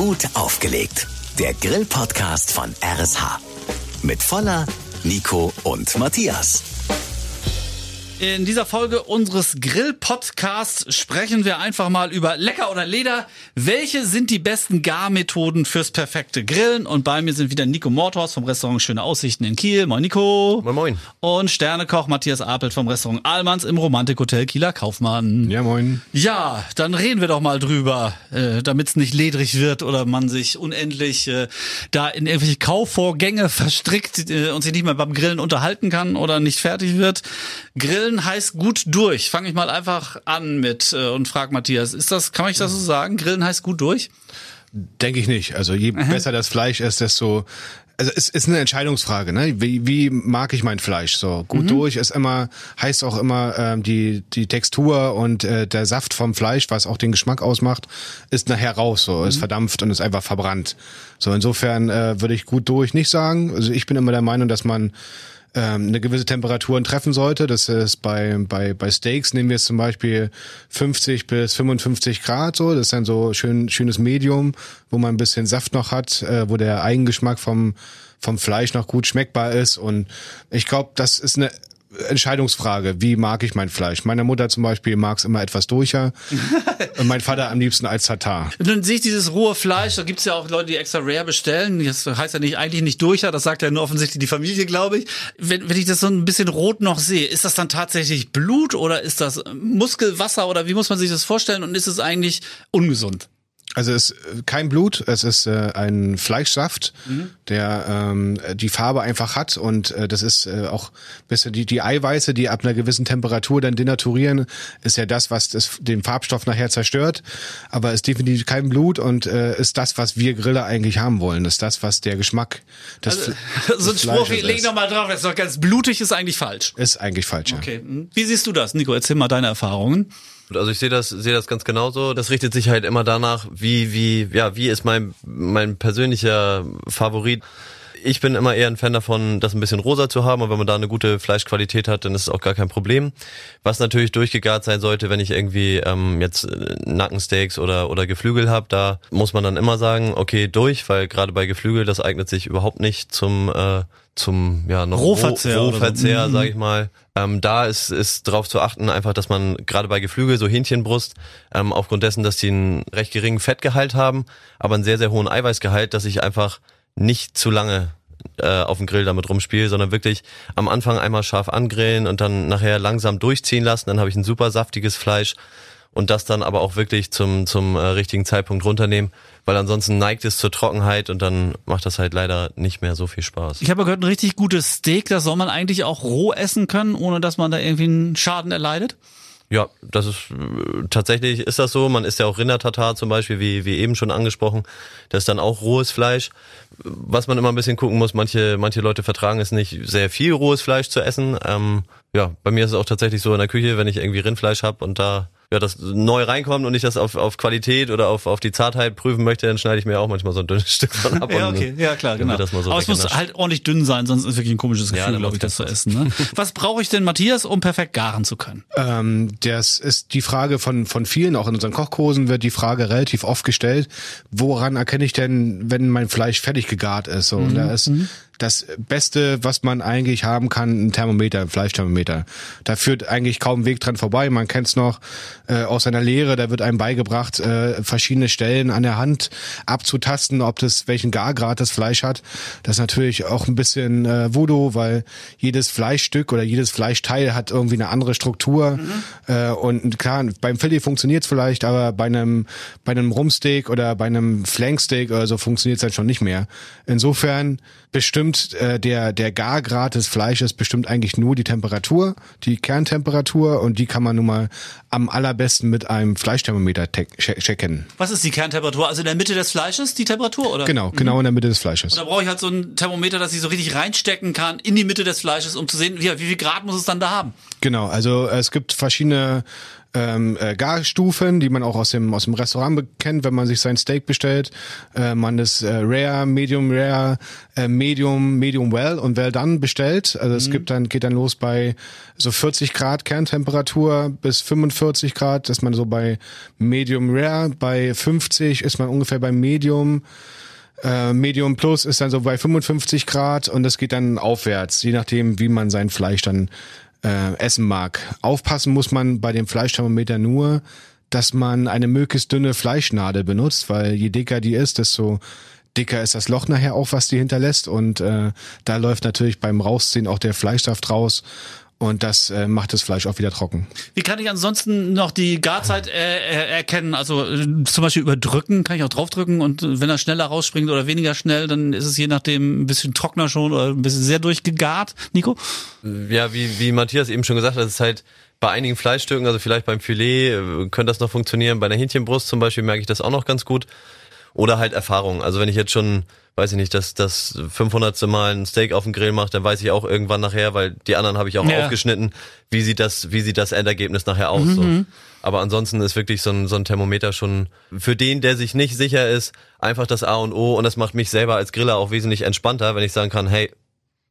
[0.00, 1.08] Gut aufgelegt.
[1.38, 3.38] Der Grill-Podcast von RSH.
[4.02, 4.64] Mit Voller,
[5.04, 6.62] Nico und Matthias.
[8.20, 13.26] In dieser Folge unseres Grill-Podcasts sprechen wir einfach mal über Lecker oder Leder.
[13.54, 16.84] Welche sind die besten Garmethoden fürs perfekte Grillen?
[16.84, 19.86] Und bei mir sind wieder Nico Morthorst vom Restaurant Schöne Aussichten in Kiel.
[19.86, 20.60] Moin Nico.
[20.62, 20.98] Moin Moin.
[21.20, 25.48] Und Sternekoch Matthias Apelt vom Restaurant Ahlmanns im Romantikhotel Kieler Kaufmann.
[25.50, 26.02] Ja, moin.
[26.12, 30.28] Ja, dann reden wir doch mal drüber, äh, damit es nicht ledrig wird oder man
[30.28, 31.48] sich unendlich äh,
[31.90, 36.38] da in irgendwelche Kaufvorgänge verstrickt äh, und sich nicht mehr beim Grillen unterhalten kann oder
[36.38, 37.22] nicht fertig wird.
[37.78, 39.30] Grillen heißt gut durch.
[39.30, 42.72] Fange ich mal einfach an mit äh, und frag Matthias, ist das, kann ich das
[42.72, 43.16] so sagen?
[43.16, 44.10] Grillen heißt gut durch?
[44.72, 45.56] Denke ich nicht.
[45.56, 47.44] Also je besser das Fleisch ist, desto
[48.00, 49.60] also es ist eine Entscheidungsfrage, ne?
[49.60, 51.16] Wie, wie mag ich mein Fleisch?
[51.16, 52.48] So gut durch ist immer
[52.80, 56.96] heißt auch immer ähm, die die Textur und äh, der Saft vom Fleisch, was auch
[56.96, 57.88] den Geschmack ausmacht,
[58.30, 59.04] ist nachher raus.
[59.04, 60.76] So ist verdampft und ist einfach verbrannt.
[61.18, 63.54] So insofern äh, würde ich gut durch nicht sagen.
[63.54, 64.92] Also ich bin immer der Meinung, dass man
[65.54, 67.46] ähm, eine gewisse Temperaturen treffen sollte.
[67.46, 70.30] Das ist bei, bei, bei Steaks nehmen wir jetzt zum Beispiel
[70.68, 72.70] 50 bis 55 Grad so.
[72.72, 74.52] Das ist dann so schön, schönes Medium,
[74.90, 77.74] wo man ein bisschen Saft noch hat, äh, wo der Eigengeschmack vom,
[78.20, 79.76] vom Fleisch noch gut schmeckbar ist.
[79.76, 80.06] Und
[80.50, 81.50] ich glaube, das ist eine
[82.08, 83.00] Entscheidungsfrage.
[83.00, 84.04] Wie mag ich mein Fleisch?
[84.04, 86.12] Meine Mutter zum Beispiel mag es immer etwas durcher
[86.98, 88.52] und mein Vater am liebsten als Tatar.
[88.58, 91.24] Und dann sehe ich dieses rohe Fleisch, da gibt's ja auch Leute, die extra rare
[91.24, 91.84] bestellen.
[91.84, 94.98] Das heißt ja nicht eigentlich nicht durcher, das sagt ja nur offensichtlich die Familie, glaube
[94.98, 95.06] ich.
[95.38, 98.74] Wenn, wenn ich das so ein bisschen rot noch sehe, ist das dann tatsächlich Blut
[98.74, 102.40] oder ist das Muskelwasser oder wie muss man sich das vorstellen und ist es eigentlich
[102.70, 103.28] ungesund?
[103.76, 106.92] Also es ist kein Blut, es ist äh, ein Fleischsaft,
[107.48, 110.90] der ähm, die Farbe einfach hat und äh, das ist äh, auch
[111.28, 114.46] bisschen die die Eiweiße, die ab einer gewissen Temperatur dann denaturieren,
[114.82, 117.22] ist ja das, was das, den Farbstoff nachher zerstört.
[117.70, 121.20] Aber es ist definitiv kein Blut und äh, ist das, was wir Griller eigentlich haben
[121.20, 121.44] wollen.
[121.44, 122.62] Ist das, was der Geschmack
[123.04, 123.32] des, Also,
[123.78, 124.64] so ein Spruch, Fleisches leg ist.
[124.64, 126.72] noch mal drauf, das ist doch ganz blutig, ist eigentlich falsch.
[126.76, 127.58] Ist eigentlich falsch, ja.
[127.58, 127.78] Okay.
[127.78, 128.10] hm.
[128.14, 128.92] Wie siehst du das, Nico?
[128.94, 130.10] Erzähl mal deine Erfahrungen.
[130.54, 132.14] Also ich sehe das, sehe das ganz genauso.
[132.14, 137.42] Das richtet sich halt immer danach, wie, wie, ja, wie ist mein, mein persönlicher Favorit.
[138.02, 140.58] Ich bin immer eher ein Fan davon, das ein bisschen rosa zu haben und wenn
[140.58, 143.12] man da eine gute Fleischqualität hat, dann ist es auch gar kein Problem.
[143.62, 148.48] Was natürlich durchgegart sein sollte, wenn ich irgendwie ähm, jetzt äh, Nackensteaks oder, oder Geflügel
[148.48, 152.28] habe, da muss man dann immer sagen, okay, durch, weil gerade bei Geflügel, das eignet
[152.28, 153.82] sich überhaupt nicht zum, äh,
[154.14, 155.78] zum ja, noch Rohverzehr Roh, oder so.
[155.78, 156.32] Rohverzehr, Mhm.
[156.32, 156.90] sag ich mal.
[157.16, 161.14] Ähm, da ist, ist darauf zu achten, einfach, dass man gerade bei Geflügel, so Hähnchenbrust,
[161.54, 164.24] ähm, aufgrund dessen, dass die einen recht geringen Fettgehalt haben,
[164.58, 166.60] aber einen sehr, sehr hohen Eiweißgehalt, dass ich einfach
[167.00, 167.90] nicht zu lange
[168.38, 170.22] äh, auf dem Grill damit rumspiele, sondern wirklich
[170.54, 173.88] am Anfang einmal scharf angrillen und dann nachher langsam durchziehen lassen.
[173.88, 175.34] Dann habe ich ein super saftiges Fleisch
[175.92, 179.12] und das dann aber auch wirklich zum, zum äh, richtigen Zeitpunkt runternehmen,
[179.44, 183.06] weil ansonsten neigt es zur Trockenheit und dann macht das halt leider nicht mehr so
[183.06, 183.62] viel Spaß.
[183.62, 186.94] Ich habe gehört, ein richtig gutes Steak, das soll man eigentlich auch roh essen können,
[186.94, 188.96] ohne dass man da irgendwie einen Schaden erleidet.
[189.52, 190.28] Ja, das ist
[190.90, 191.88] tatsächlich ist das so.
[191.88, 194.62] Man isst ja auch Rindertatar zum Beispiel, wie, wie eben schon angesprochen.
[195.08, 196.30] Das ist dann auch rohes Fleisch.
[196.84, 200.32] Was man immer ein bisschen gucken muss, manche, manche Leute vertragen es nicht, sehr viel
[200.32, 201.36] rohes Fleisch zu essen.
[201.44, 201.82] Ähm,
[202.14, 204.62] ja, bei mir ist es auch tatsächlich so in der Küche, wenn ich irgendwie Rindfleisch
[204.62, 208.26] habe und da ja, das neu reinkommt und ich das auf, auf Qualität oder auf,
[208.26, 210.94] auf die Zartheit prüfen möchte, dann schneide ich mir auch manchmal so ein dünnes Stück
[210.94, 211.32] von ab.
[211.32, 212.36] Ja, okay, ja klar, genau.
[212.36, 214.90] Das mal so Aber es muss halt ordentlich dünn sein, sonst ist wirklich ein komisches
[214.90, 215.92] Ja, Gefühl, dann glaube ich, das zu essen.
[215.92, 216.12] Ne?
[216.36, 218.62] Was brauche ich denn, Matthias, um perfekt garen zu können?
[218.76, 222.88] Ähm, das ist die Frage von, von vielen, auch in unseren Kochkursen wird die Frage
[222.88, 223.88] relativ oft gestellt,
[224.30, 227.28] woran erkenne ich denn, wenn mein Fleisch fertig gegart ist?
[227.28, 227.90] So, und da ist
[228.40, 232.24] das Beste, was man eigentlich haben kann, ein Thermometer, ein Fleischthermometer.
[232.64, 234.30] Da führt eigentlich kaum Weg dran vorbei.
[234.30, 235.00] Man kennt es noch
[235.46, 239.30] äh, aus seiner Lehre, da wird einem beigebracht, äh, verschiedene Stellen an der Hand
[239.66, 242.22] abzutasten, ob das welchen Gargrad das Fleisch hat.
[242.62, 245.04] Das ist natürlich auch ein bisschen äh, Voodoo, weil
[245.36, 248.78] jedes Fleischstück oder jedes Fleischteil hat irgendwie eine andere Struktur.
[249.26, 252.46] Äh, und klar, beim Filet funktioniert's vielleicht, aber bei einem
[252.84, 256.46] bei einem Rumsteak oder bei einem Flanksteak oder so funktioniert's dann schon nicht mehr.
[256.86, 257.58] Insofern
[257.92, 263.78] bestimmt äh, der der Gargrad des Fleisches bestimmt eigentlich nur die Temperatur, die Kerntemperatur und
[263.78, 264.48] die kann man nun mal
[264.90, 267.86] am allerbesten mit einem Fleischthermometer te- che- checken.
[267.98, 268.88] Was ist die Kerntemperatur?
[268.88, 270.64] Also in der Mitte des Fleisches die Temperatur, oder?
[270.64, 271.94] Genau, genau in der Mitte des Fleisches.
[271.94, 274.84] Da brauche ich halt so ein Thermometer, das ich so richtig reinstecken kann in die
[274.84, 277.34] Mitte des Fleisches, um zu sehen, wie, wie viel Grad muss es dann da haben.
[277.60, 279.44] Genau, also es gibt verschiedene
[279.94, 283.60] ähm, äh, Garstufen, die man auch aus dem aus dem Restaurant kennt, wenn man sich
[283.60, 284.50] sein Steak bestellt.
[284.94, 287.18] Äh, man ist äh, Rare, Medium Rare,
[287.56, 290.16] äh, Medium, Medium Well und Well Done bestellt.
[290.20, 291.74] Also es gibt dann geht dann los bei
[292.16, 296.18] so 40 Grad Kerntemperatur bis 45 Grad, ist man so bei
[296.58, 297.50] Medium Rare.
[297.58, 300.02] Bei 50 ist man ungefähr bei Medium.
[300.82, 304.92] Äh, Medium Plus ist dann so bei 55 Grad und das geht dann aufwärts, je
[304.92, 306.48] nachdem, wie man sein Fleisch dann
[307.04, 308.00] äh, essen mag.
[308.22, 310.62] Aufpassen muss man bei dem Fleischthermometer nur,
[311.10, 315.18] dass man eine möglichst dünne Fleischnadel benutzt, weil je dicker die ist, desto
[315.76, 317.68] dicker ist das Loch nachher auch, was die hinterlässt.
[317.68, 318.32] Und äh,
[318.64, 321.22] da läuft natürlich beim Rausziehen auch der Fleischsaft raus.
[321.82, 323.66] Und das äh, macht das Fleisch auch wieder trocken.
[323.94, 326.94] Wie kann ich ansonsten noch die Garzeit äh, äh, erkennen?
[326.94, 330.86] Also äh, zum Beispiel überdrücken, kann ich auch draufdrücken und wenn er schneller rausspringt oder
[330.86, 334.18] weniger schnell, dann ist es je nachdem ein bisschen trockener schon oder ein bisschen sehr
[334.18, 334.94] durchgegart.
[335.14, 335.38] Nico?
[335.82, 338.04] Ja, wie, wie Matthias eben schon gesagt hat, es ist halt
[338.40, 341.60] bei einigen Fleischstücken, also vielleicht beim Filet, äh, könnte das noch funktionieren.
[341.60, 343.66] Bei einer Hähnchenbrust zum Beispiel merke ich das auch noch ganz gut.
[344.34, 345.22] Oder halt Erfahrung.
[345.22, 346.04] Also wenn ich jetzt schon,
[346.36, 348.00] weiß ich nicht, das, das 500.
[348.06, 350.96] Mal ein Steak auf dem Grill mache, dann weiß ich auch irgendwann nachher, weil die
[350.96, 351.64] anderen habe ich auch Ja.
[351.64, 352.12] aufgeschnitten,
[352.50, 354.46] wie sieht das, wie sieht das Endergebnis nachher aus.
[354.48, 354.84] So.
[355.22, 358.76] Aber ansonsten ist wirklich so ein, so ein Thermometer schon für den, der sich nicht
[358.76, 361.90] sicher ist, einfach das A und O und das macht mich selber als Griller auch
[361.90, 363.52] wesentlich entspannter, wenn ich sagen kann, hey,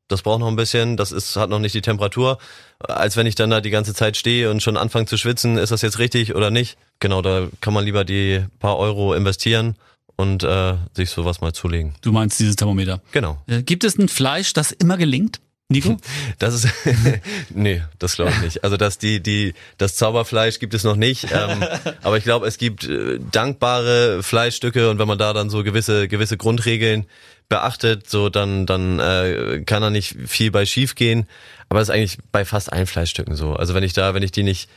[0.08, 2.40] das braucht noch ein bisschen, das ist, hat noch nicht die Temperatur,
[2.80, 5.72] als wenn ich dann da die ganze Zeit stehe und schon anfange zu schwitzen, ist
[5.72, 6.78] das jetzt richtig oder nicht?
[7.00, 9.76] Genau, da kann man lieber die paar Euro investieren
[10.20, 11.96] und äh, sich sowas mal zulegen.
[12.02, 13.02] Du meinst dieses Thermometer.
[13.14, 13.42] Genau.
[13.48, 15.40] Äh, Gibt es ein Fleisch, das immer gelingt?
[15.70, 15.96] Nico?
[16.40, 16.68] Das ist
[17.52, 18.64] nee, das glaube ich nicht.
[18.66, 21.64] Also dass die die das Zauberfleisch gibt es noch nicht, ähm,
[22.02, 26.10] aber ich glaube, es gibt äh, dankbare Fleischstücke und wenn man da dann so gewisse
[26.10, 27.06] gewisse Grundregeln
[27.48, 31.28] beachtet, so dann dann äh, kann da nicht viel bei schief gehen,
[31.70, 33.54] aber das ist eigentlich bei fast allen Fleischstücken so.
[33.54, 34.70] Also wenn ich da, wenn ich die nicht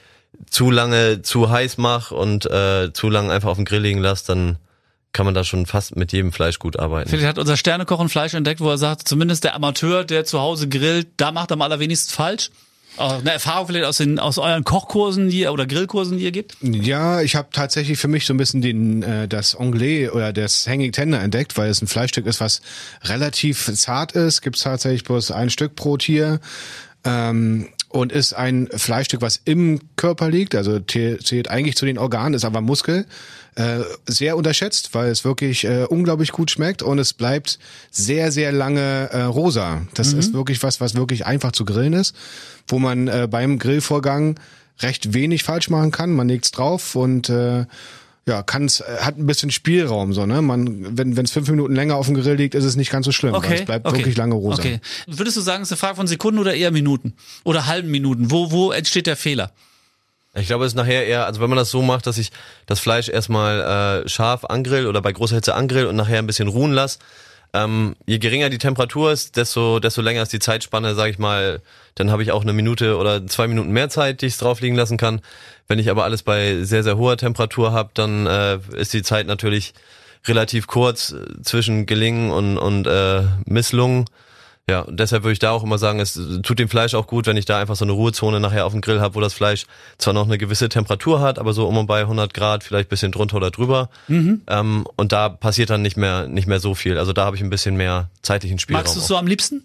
[0.49, 4.27] zu lange zu heiß mache und äh, zu lange einfach auf den Grill liegen lasse,
[4.29, 4.59] dann
[5.13, 7.11] kann man da schon fast mit jedem Fleisch gut arbeiten.
[7.11, 10.41] Vielleicht hat unser Sternekoch ein Fleisch entdeckt, wo er sagt, zumindest der Amateur, der zu
[10.41, 12.51] Hause grillt, da macht er am allerwenigsten falsch.
[12.99, 16.57] Auch Eine Erfahrung vielleicht aus, den, aus euren Kochkursen die oder Grillkursen, die ihr gibt?
[16.61, 20.67] Ja, ich habe tatsächlich für mich so ein bisschen den äh, das Anglais oder das
[20.67, 22.61] Hanging Tender entdeckt, weil es ein Fleischstück ist, was
[23.05, 24.43] relativ zart ist.
[24.43, 26.41] Gibt tatsächlich bloß ein Stück pro Tier.
[27.05, 32.33] Ähm, und ist ein Fleischstück, was im Körper liegt, also zählt eigentlich zu den Organen,
[32.33, 33.07] ist aber Muskel.
[33.55, 37.59] Äh, sehr unterschätzt, weil es wirklich äh, unglaublich gut schmeckt und es bleibt
[37.91, 39.83] sehr, sehr lange äh, rosa.
[39.93, 42.17] Das ist wirklich was, was wirklich einfach zu grillen ist,
[42.67, 44.41] wo man äh, beim Grillvorgang
[44.81, 46.15] recht wenig falsch machen kann.
[46.15, 47.67] Man legt's drauf und äh,
[48.27, 50.41] ja, kann's, äh, hat ein bisschen Spielraum so, ne?
[50.43, 53.13] Man, wenn es fünf Minuten länger auf dem Grill liegt, ist es nicht ganz so
[53.13, 53.35] schlimm.
[53.35, 54.63] weil es bleibt wirklich lange rosa.
[54.63, 54.81] Okay.
[55.07, 57.15] Würdest du sagen, es ist eine Frage von Sekunden oder eher Minuten?
[57.45, 58.31] Oder halben Minuten?
[58.31, 59.53] Wo, wo entsteht der Fehler?
[60.35, 62.31] Ich glaube, es ist nachher eher, also wenn man das so macht, dass ich
[62.67, 66.49] das Fleisch erstmal äh, scharf angrill oder bei großer Hitze angrill und nachher ein bisschen
[66.49, 66.99] ruhen lasse,
[67.55, 71.61] ähm, je geringer die Temperatur ist, desto, desto länger ist die Zeitspanne, sage ich mal,
[71.97, 74.77] dann habe ich auch eine Minute oder zwei Minuten mehr Zeit, die ich drauf liegen
[74.77, 75.21] lassen kann.
[75.69, 79.27] Wenn ich aber alles bei sehr, sehr hoher Temperatur habe, dann äh, ist die Zeit
[79.27, 79.75] natürlich
[80.27, 84.07] relativ kurz äh, zwischen Gelingen und, und äh, Misslungen.
[84.71, 87.27] Ja, und deshalb würde ich da auch immer sagen, es tut dem Fleisch auch gut,
[87.27, 89.67] wenn ich da einfach so eine Ruhezone nachher auf dem Grill habe, wo das Fleisch
[89.99, 93.11] zwar noch eine gewisse Temperatur hat, aber so um und bei 100 Grad, vielleicht bisschen
[93.11, 93.91] drunter oder drüber.
[94.09, 96.97] Ähm, und da passiert dann nicht mehr nicht mehr so viel.
[96.97, 98.83] Also da habe ich ein bisschen mehr zeitlichen Spielraum.
[98.85, 99.65] Magst du es so am liebsten?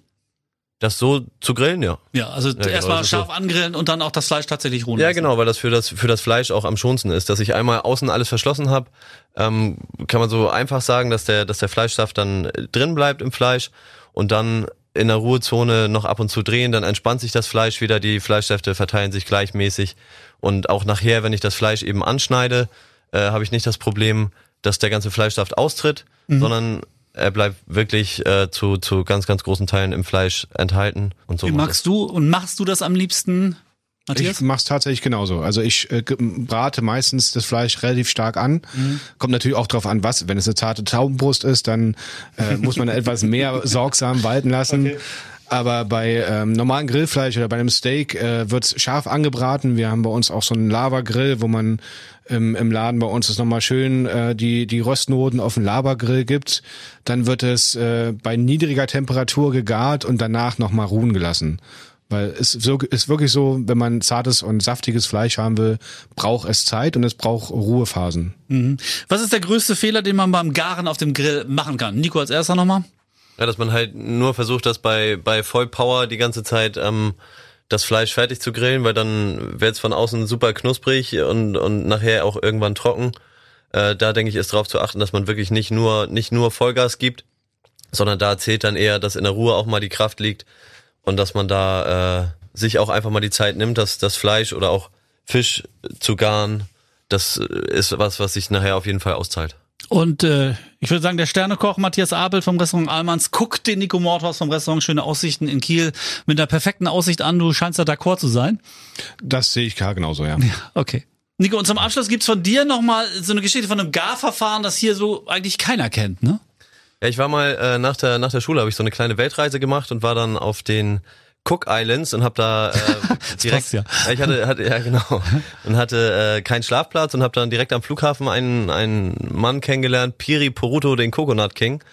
[0.79, 1.97] Das so zu grillen, ja.
[2.13, 3.33] Ja, also genau, erstmal ist scharf so.
[3.33, 5.17] angrillen und dann auch das Fleisch tatsächlich ruhen Ja, lassen.
[5.17, 7.81] genau, weil das für das für das Fleisch auch am schonsten ist, dass ich einmal
[7.81, 8.87] außen alles verschlossen habe.
[9.35, 9.77] Ähm,
[10.07, 13.31] kann man so einfach sagen, dass der dass der Fleischsaft dann äh, drin bleibt im
[13.31, 13.69] Fleisch
[14.13, 17.81] und dann in der Ruhezone noch ab und zu drehen, dann entspannt sich das Fleisch
[17.81, 19.95] wieder, die Fleischsäfte verteilen sich gleichmäßig.
[20.39, 22.67] Und auch nachher, wenn ich das Fleisch eben anschneide,
[23.11, 26.81] äh, habe ich nicht das Problem, dass der ganze Fleischsaft austritt, sondern
[27.13, 31.11] er bleibt wirklich äh, zu, zu ganz, ganz großen Teilen im Fleisch enthalten.
[31.25, 31.47] Und so.
[31.47, 33.57] Wie magst du und machst du das am liebsten,
[34.07, 34.37] Matthias?
[34.37, 35.39] Ich mach's tatsächlich genauso.
[35.41, 38.61] Also ich äh, brate meistens das Fleisch relativ stark an.
[38.73, 38.99] Mhm.
[39.17, 40.27] Kommt natürlich auch drauf an, was.
[40.27, 41.95] Wenn es eine zarte Taubenbrust ist, dann
[42.37, 44.91] äh, muss man etwas mehr sorgsam walten lassen.
[45.49, 49.77] Aber bei ähm, normalen Grillfleisch oder bei einem Steak äh, wird's scharf angebraten.
[49.77, 51.79] Wir haben bei uns auch so einen Lava-Grill, wo man
[52.25, 56.25] im, im Laden bei uns ist nochmal schön äh, die, die Röstnoten auf den Lava-Grill
[56.25, 56.63] gibt.
[57.05, 61.59] Dann wird es äh, bei niedriger Temperatur gegart und danach nochmal ruhen gelassen.
[62.09, 65.77] Weil es so- ist wirklich so, wenn man zartes und saftiges Fleisch haben will,
[66.15, 68.33] braucht es Zeit und es braucht Ruhephasen.
[69.09, 71.95] Was ist der größte Fehler, den man beim Garen auf dem Grill machen kann?
[71.95, 72.83] Nico als erster nochmal.
[73.37, 77.13] Ja, dass man halt nur versucht, das bei, bei Vollpower die ganze Zeit ähm,
[77.69, 81.85] das Fleisch fertig zu grillen, weil dann wird es von außen super knusprig und, und
[81.87, 83.11] nachher auch irgendwann trocken.
[83.73, 86.51] Äh, da denke ich, ist darauf zu achten, dass man wirklich nicht nur, nicht nur
[86.51, 87.25] Vollgas gibt,
[87.91, 90.45] sondern da zählt dann eher, dass in der Ruhe auch mal die Kraft liegt
[91.07, 94.51] und dass man da äh, sich auch einfach mal die Zeit nimmt, dass das Fleisch
[94.51, 94.89] oder auch
[95.23, 95.63] Fisch
[96.01, 96.63] zu garen,
[97.07, 99.55] das ist was, was sich nachher auf jeden Fall auszahlt.
[99.87, 104.01] Und äh, ich würde sagen, der Sternekoch Matthias Abel vom Restaurant Almans guckt den Nico
[104.01, 105.93] Mordhaus vom Restaurant Schöne Aussichten in Kiel
[106.25, 107.39] mit einer perfekten Aussicht an.
[107.39, 108.59] Du scheinst da d'accord zu sein.
[109.23, 110.37] Das sehe ich gar genauso, ja.
[110.37, 111.05] Ja, okay.
[111.37, 114.75] Nico, und zum Abschluss gibt's von dir nochmal so eine Geschichte von einem Garverfahren, das
[114.75, 116.41] hier so eigentlich keiner kennt, ne?
[117.01, 119.17] Ja, ich war mal äh, nach der nach der Schule habe ich so eine kleine
[119.17, 121.01] Weltreise gemacht und war dann auf den
[121.47, 123.83] Cook Islands und habe da äh, direkt ja.
[124.11, 125.21] ich hatte, hatte ja genau
[125.63, 130.17] und hatte äh, keinen Schlafplatz und habe dann direkt am Flughafen einen einen Mann kennengelernt,
[130.17, 131.83] Piri Poruto, den Coconut King.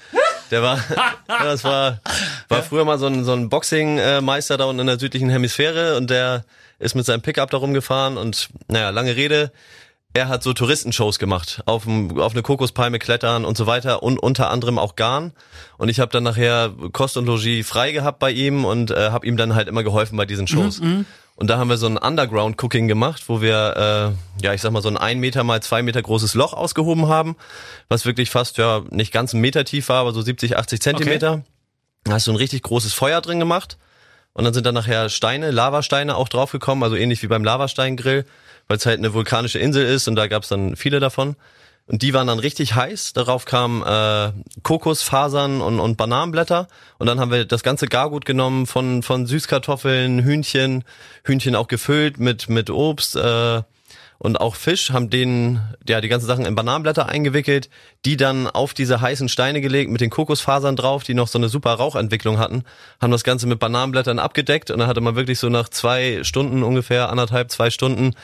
[0.50, 0.78] Der war
[1.28, 2.00] ja, das war
[2.48, 5.98] war früher mal so ein so ein Boxing Meister da unten in der südlichen Hemisphäre
[5.98, 6.46] und der
[6.78, 9.52] ist mit seinem Pickup da rumgefahren und naja, lange Rede,
[10.14, 14.48] er hat so Touristenshows gemacht, auf, auf eine Kokospalme klettern und so weiter und unter
[14.48, 15.32] anderem auch Garn.
[15.76, 19.26] Und ich habe dann nachher Kost und Logis frei gehabt bei ihm und äh, habe
[19.26, 20.80] ihm dann halt immer geholfen bei diesen Shows.
[20.80, 21.04] Mhm,
[21.34, 24.82] und da haben wir so ein Underground-Cooking gemacht, wo wir, äh, ja, ich sag mal,
[24.82, 27.34] so ein ein Meter mal zwei Meter großes Loch ausgehoben haben,
[27.88, 31.32] was wirklich fast, ja, nicht ganz einen Meter tief war, aber so 70, 80 Zentimeter.
[31.32, 31.42] Okay.
[32.04, 33.78] Da hast du ein richtig großes Feuer drin gemacht.
[34.32, 38.24] Und dann sind da nachher Steine, Lavasteine auch draufgekommen, also ähnlich wie beim Lavasteingrill
[38.68, 41.36] weil es halt eine vulkanische Insel ist und da gab es dann viele davon.
[41.86, 43.12] Und die waren dann richtig heiß.
[43.12, 46.66] Darauf kamen äh, Kokosfasern und, und Bananenblätter.
[46.98, 50.84] Und dann haben wir das ganze Gargut genommen von, von Süßkartoffeln, Hühnchen,
[51.24, 53.62] Hühnchen auch gefüllt mit, mit Obst, äh,
[54.18, 57.68] und auch Fisch, haben den, ja, die ganzen Sachen in Bananenblätter eingewickelt,
[58.04, 61.50] die dann auf diese heißen Steine gelegt mit den Kokosfasern drauf, die noch so eine
[61.50, 62.64] super Rauchentwicklung hatten,
[63.02, 66.62] haben das Ganze mit Bananenblättern abgedeckt und dann hatte man wirklich so nach zwei Stunden
[66.62, 68.14] ungefähr, anderthalb, zwei Stunden,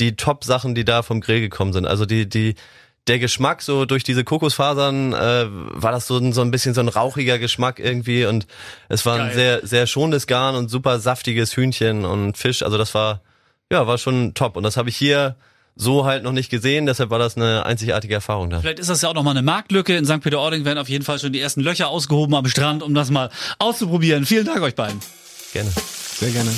[0.00, 1.86] die Top-Sachen, die da vom Grill gekommen sind.
[1.86, 2.54] Also die, die,
[3.06, 6.80] der Geschmack so durch diese Kokosfasern äh, war das so ein, so ein bisschen so
[6.80, 8.46] ein rauchiger Geschmack irgendwie und
[8.88, 9.28] es war Geil.
[9.28, 12.62] ein sehr sehr schonendes Garn und super saftiges Hühnchen und Fisch.
[12.62, 13.20] Also das war
[13.70, 15.36] ja war schon top und das habe ich hier
[15.76, 18.60] so halt noch nicht gesehen, deshalb war das eine einzigartige Erfahrung da.
[18.60, 19.96] Vielleicht ist das ja auch nochmal eine Marktlücke.
[19.96, 20.20] In St.
[20.20, 23.30] Peter-Ording werden auf jeden Fall schon die ersten Löcher ausgehoben am Strand, um das mal
[23.58, 24.26] auszuprobieren.
[24.26, 25.00] Vielen Dank euch beiden.
[25.52, 25.70] Gerne.
[26.18, 26.50] Sehr gerne.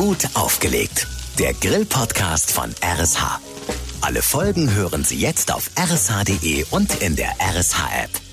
[0.00, 1.06] Gut aufgelegt.
[1.38, 3.38] Der Grill-Podcast von RSH.
[4.00, 8.29] Alle Folgen hören Sie jetzt auf rsh.de und in der RSH-App.